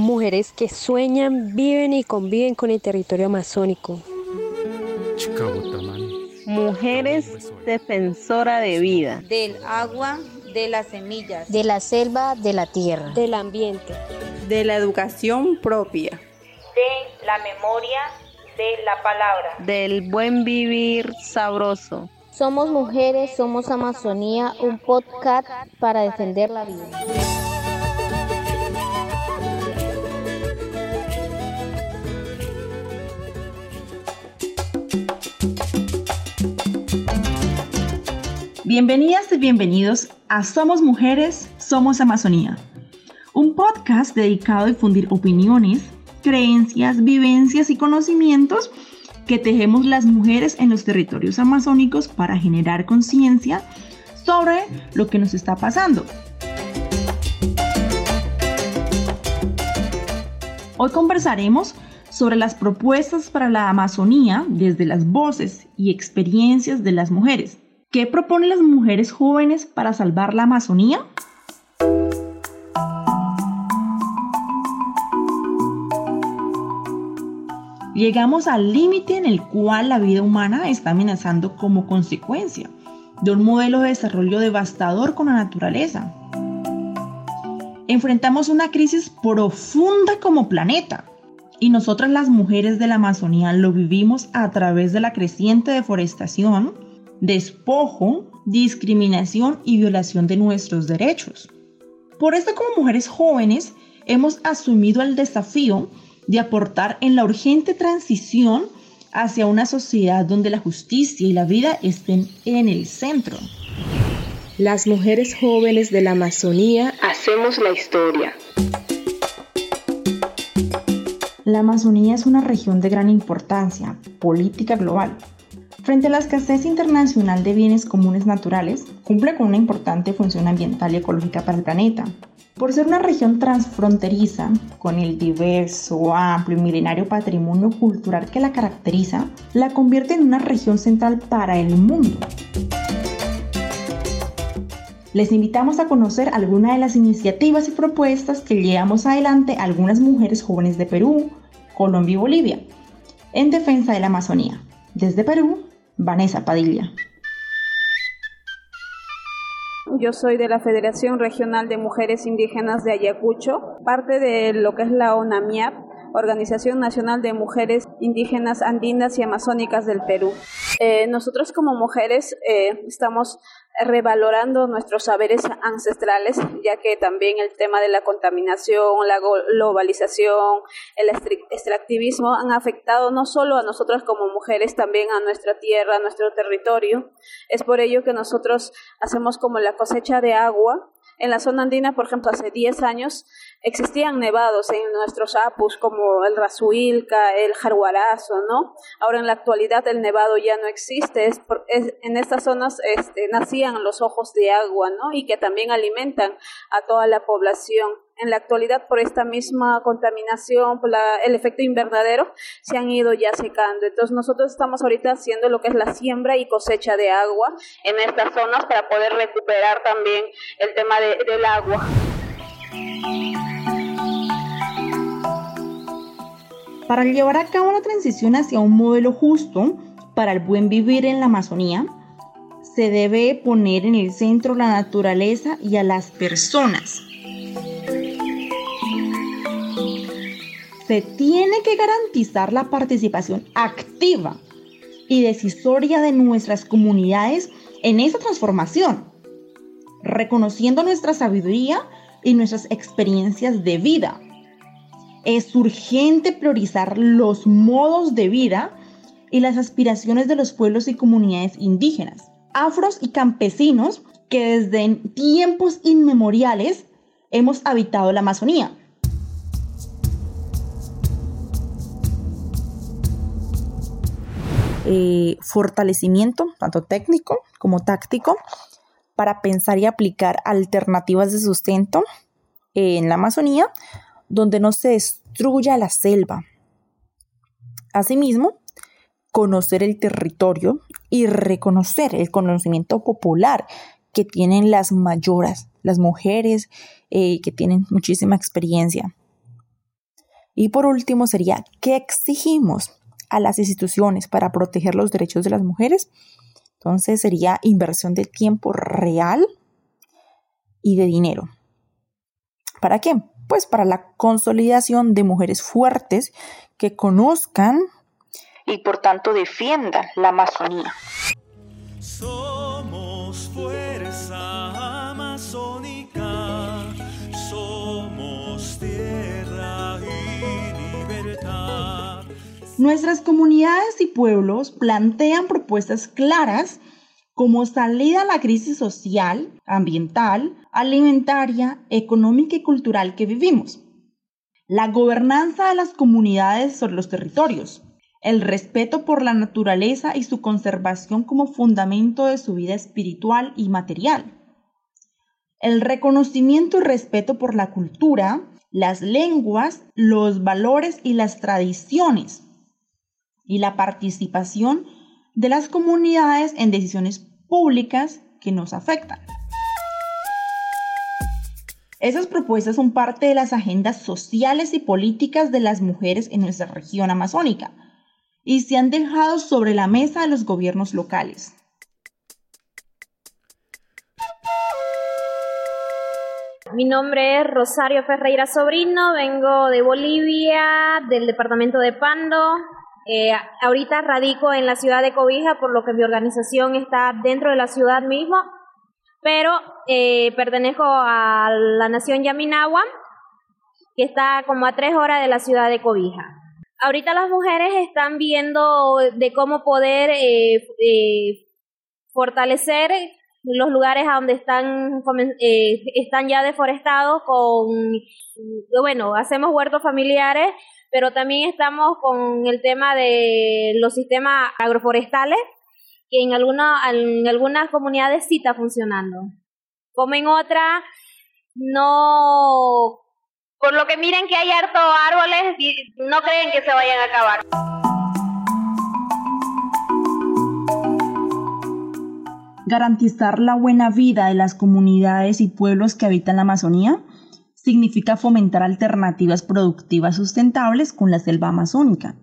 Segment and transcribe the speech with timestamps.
[0.00, 4.00] mujeres que sueñan, viven y conviven con el territorio amazónico.
[6.46, 9.22] Mujeres defensora de vida.
[9.28, 10.18] Del agua,
[10.52, 11.52] de las semillas.
[11.52, 13.10] De la selva, de la tierra.
[13.10, 13.94] Del ambiente.
[14.48, 16.10] De la educación propia.
[16.10, 18.00] De la memoria,
[18.56, 19.56] de la palabra.
[19.60, 22.08] Del buen vivir sabroso.
[22.32, 25.46] Somos mujeres, somos Amazonía, un podcast
[25.78, 27.59] para defender la vida.
[38.70, 42.56] Bienvenidas y bienvenidos a Somos Mujeres, Somos Amazonía,
[43.34, 45.82] un podcast dedicado a difundir opiniones,
[46.22, 48.70] creencias, vivencias y conocimientos
[49.26, 53.60] que tejemos las mujeres en los territorios amazónicos para generar conciencia
[54.24, 54.60] sobre
[54.94, 56.06] lo que nos está pasando.
[60.76, 61.74] Hoy conversaremos
[62.08, 67.59] sobre las propuestas para la Amazonía desde las voces y experiencias de las mujeres.
[67.92, 71.00] ¿Qué proponen las mujeres jóvenes para salvar la Amazonía?
[77.92, 82.70] Llegamos al límite en el cual la vida humana está amenazando como consecuencia
[83.22, 86.14] de un modelo de desarrollo devastador con la naturaleza.
[87.88, 91.06] Enfrentamos una crisis profunda como planeta
[91.58, 96.88] y nosotras las mujeres de la Amazonía lo vivimos a través de la creciente deforestación,
[97.20, 101.48] despojo, discriminación y violación de nuestros derechos.
[102.18, 103.72] Por esto como mujeres jóvenes
[104.06, 105.88] hemos asumido el desafío
[106.26, 108.66] de aportar en la urgente transición
[109.12, 113.36] hacia una sociedad donde la justicia y la vida estén en el centro.
[114.58, 118.34] Las mujeres jóvenes de la Amazonía hacemos la historia.
[121.44, 125.16] La Amazonía es una región de gran importancia política global
[125.82, 130.92] Frente a la escasez internacional de bienes comunes naturales, cumple con una importante función ambiental
[130.92, 132.04] y ecológica para el planeta.
[132.54, 138.52] Por ser una región transfronteriza, con el diverso, amplio y milenario patrimonio cultural que la
[138.52, 139.24] caracteriza,
[139.54, 142.18] la convierte en una región central para el mundo.
[145.14, 150.42] Les invitamos a conocer algunas de las iniciativas y propuestas que llevamos adelante algunas mujeres
[150.42, 151.30] jóvenes de Perú,
[151.74, 152.60] Colombia y Bolivia
[153.32, 154.62] en defensa de la Amazonía.
[154.94, 155.69] Desde Perú,
[156.02, 156.92] Vanessa Padilla.
[159.98, 164.84] Yo soy de la Federación Regional de Mujeres Indígenas de Ayacucho, parte de lo que
[164.84, 165.74] es la ONAMIAP,
[166.12, 170.32] Organización Nacional de Mujeres Indígenas Andinas y Amazónicas del Perú.
[170.78, 173.38] Eh, nosotros como mujeres eh, estamos
[173.84, 179.20] revalorando nuestros saberes ancestrales, ya que también el tema de la contaminación, la
[179.54, 180.60] globalización,
[180.96, 181.08] el
[181.50, 186.32] extractivismo han afectado no solo a nosotras como mujeres, también a nuestra tierra, a nuestro
[186.34, 187.10] territorio.
[187.48, 191.94] Es por ello que nosotros hacemos como la cosecha de agua en la zona andina,
[191.94, 193.26] por ejemplo, hace 10 años
[193.62, 198.74] existían nevados en nuestros apus como el Razuilca, el Jaguarazo, ¿no?
[199.00, 201.40] Ahora en la actualidad el nevado ya no existe, es,
[202.02, 205.12] en estas zonas este, nacían los ojos de agua, ¿no?
[205.12, 206.36] Y que también alimentan
[206.70, 207.90] a toda la población
[208.22, 210.90] en la actualidad por esta misma contaminación, por
[211.24, 212.32] el efecto invernadero,
[212.62, 213.86] se han ido ya secando.
[213.86, 217.54] Entonces nosotros estamos ahorita haciendo lo que es la siembra y cosecha de agua
[217.84, 220.24] en estas zonas para poder recuperar también
[220.58, 221.86] el tema del agua.
[226.86, 229.76] Para llevar a cabo la transición hacia un modelo justo
[230.14, 231.86] para el buen vivir en la Amazonía,
[232.62, 237.09] se debe poner en el centro la naturaleza y a las personas
[240.90, 244.40] se tiene que garantizar la participación activa
[245.08, 247.48] y decisoria de nuestras comunidades
[247.84, 249.04] en esa transformación,
[250.02, 251.78] reconociendo nuestra sabiduría
[252.24, 254.20] y nuestras experiencias de vida.
[255.24, 258.76] Es urgente priorizar los modos de vida
[259.30, 265.78] y las aspiraciones de los pueblos y comunidades indígenas, afros y campesinos que desde tiempos
[265.84, 266.84] inmemoriales
[267.30, 268.76] hemos habitado la Amazonía
[274.86, 278.36] Eh, fortalecimiento, tanto técnico como táctico,
[279.14, 282.02] para pensar y aplicar alternativas de sustento
[282.72, 283.70] en la Amazonía,
[284.30, 286.44] donde no se destruya la selva.
[287.92, 288.60] Asimismo,
[289.32, 290.80] conocer el territorio
[291.10, 293.66] y reconocer el conocimiento popular
[294.12, 296.70] que tienen las mayoras, las mujeres
[297.10, 299.14] eh, que tienen muchísima experiencia.
[300.54, 302.99] Y por último sería, ¿qué exigimos
[303.30, 306.10] a las instituciones para proteger los derechos de las mujeres?
[306.74, 309.46] Entonces sería inversión de tiempo real
[310.82, 311.48] y de dinero.
[312.80, 313.14] ¿Para qué?
[313.48, 316.32] Pues para la consolidación de mujeres fuertes
[316.76, 317.80] que conozcan
[318.66, 320.94] y por tanto defiendan la Amazonía.
[332.80, 336.80] Nuestras comunidades y pueblos plantean propuestas claras
[337.34, 343.84] como salida a la crisis social, ambiental, alimentaria, económica y cultural que vivimos.
[344.66, 347.82] La gobernanza de las comunidades sobre los territorios,
[348.22, 353.68] el respeto por la naturaleza y su conservación como fundamento de su vida espiritual y
[353.68, 354.40] material,
[355.60, 358.40] el reconocimiento y respeto por la cultura,
[358.70, 362.46] las lenguas, los valores y las tradiciones,
[363.50, 364.86] y la participación
[365.34, 367.18] de las comunidades en decisiones
[367.48, 369.18] públicas que nos afectan.
[371.98, 376.66] Esas propuestas son parte de las agendas sociales y políticas de las mujeres en nuestra
[376.66, 377.72] región amazónica
[378.44, 381.56] y se han dejado sobre la mesa de los gobiernos locales.
[386.72, 392.38] Mi nombre es Rosario Ferreira Sobrino, vengo de Bolivia, del departamento de Pando,
[393.06, 393.32] eh,
[393.62, 397.56] ahorita radico en la ciudad de Cobija, por lo que mi organización está dentro de
[397.56, 398.52] la ciudad misma,
[399.22, 399.52] pero
[399.86, 402.82] eh, pertenezco a la nación Yaminagua,
[403.96, 406.36] que está como a tres horas de la ciudad de Cobija.
[406.82, 411.46] Ahorita las mujeres están viendo de cómo poder eh,
[412.12, 412.90] fortalecer
[413.42, 415.02] los lugares a donde están,
[415.94, 417.68] están ya deforestados con,
[418.80, 420.52] bueno, hacemos huertos familiares
[420.90, 425.38] pero también estamos con el tema de los sistemas agroforestales,
[426.10, 429.28] que en, alguna, en algunas comunidades sí está funcionando.
[429.92, 430.82] Como en otras,
[431.54, 432.98] no...
[433.58, 435.56] Por lo que miren que hay harto árboles,
[435.96, 437.40] no creen que se vayan a acabar.
[442.66, 447.02] Garantizar la buena vida de las comunidades y pueblos que habitan la Amazonía
[447.62, 452.16] significa fomentar alternativas productivas sustentables con la selva amazónica.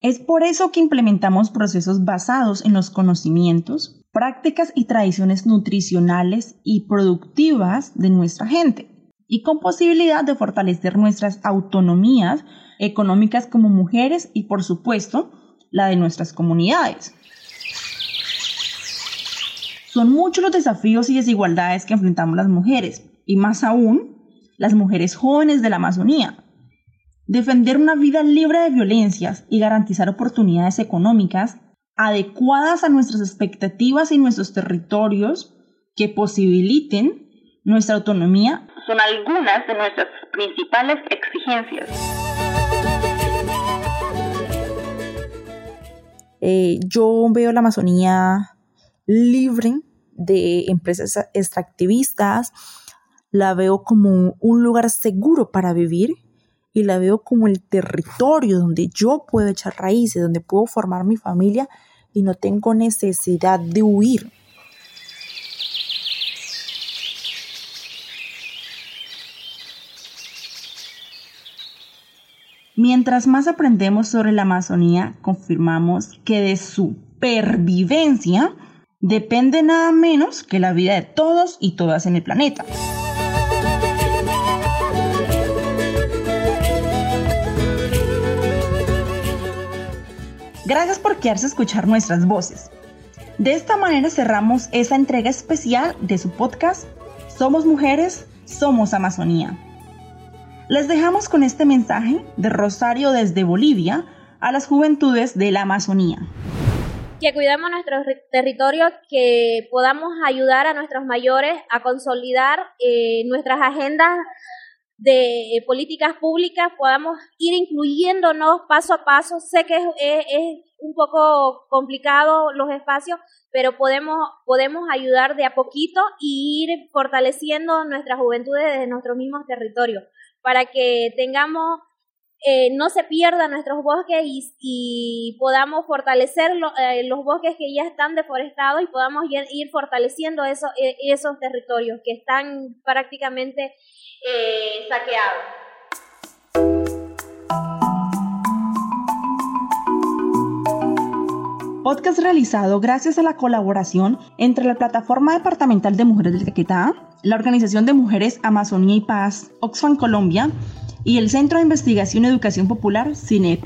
[0.00, 6.88] Es por eso que implementamos procesos basados en los conocimientos, prácticas y tradiciones nutricionales y
[6.88, 12.44] productivas de nuestra gente, y con posibilidad de fortalecer nuestras autonomías
[12.78, 15.30] económicas como mujeres y, por supuesto,
[15.70, 17.14] la de nuestras comunidades.
[19.86, 24.21] Son muchos los desafíos y desigualdades que enfrentamos las mujeres, y más aún
[24.56, 26.44] las mujeres jóvenes de la Amazonía.
[27.26, 31.58] Defender una vida libre de violencias y garantizar oportunidades económicas
[31.96, 35.54] adecuadas a nuestras expectativas y nuestros territorios
[35.94, 37.30] que posibiliten
[37.64, 41.88] nuestra autonomía son algunas de nuestras principales exigencias.
[46.40, 48.56] Eh, yo veo la Amazonía
[49.06, 49.74] libre
[50.12, 52.52] de empresas extractivistas,
[53.32, 56.14] la veo como un lugar seguro para vivir
[56.72, 61.16] y la veo como el territorio donde yo puedo echar raíces, donde puedo formar mi
[61.16, 61.68] familia
[62.12, 64.30] y no tengo necesidad de huir.
[72.76, 78.52] Mientras más aprendemos sobre la Amazonía, confirmamos que de su supervivencia
[79.00, 82.64] depende nada menos que la vida de todos y todas en el planeta.
[90.72, 92.70] Gracias por quedarse escuchar nuestras voces.
[93.36, 96.88] De esta manera cerramos esa entrega especial de su podcast
[97.28, 99.54] Somos Mujeres, Somos Amazonía.
[100.70, 104.06] Les dejamos con este mensaje de Rosario desde Bolivia
[104.40, 106.16] a las juventudes de la Amazonía.
[107.20, 107.98] Que cuidemos nuestro
[108.30, 114.16] territorio, que podamos ayudar a nuestros mayores a consolidar eh, nuestras agendas
[115.02, 119.40] de eh, políticas públicas podamos ir incluyéndonos paso a paso.
[119.40, 123.18] Sé que es, un poco complicado los espacios,
[123.52, 129.46] pero podemos, podemos ayudar de a poquito y ir fortaleciendo nuestras juventudes desde nuestros mismos
[129.46, 130.02] territorios
[130.40, 131.80] para que tengamos,
[132.44, 137.84] eh, no se pierdan nuestros bosques y, y podamos fortalecer eh, los bosques que ya
[137.84, 140.52] están deforestados y podamos ir fortaleciendo e,
[141.04, 143.76] esos territorios que están prácticamente
[144.26, 145.44] eh, saqueados.
[151.84, 157.36] Podcast realizado gracias a la colaboración entre la Plataforma Departamental de Mujeres del Caquetá, la
[157.36, 160.50] Organización de Mujeres Amazonía y Paz, Oxfam Colombia,
[161.04, 163.64] y el Centro de Investigación y Educación Popular, CINEP.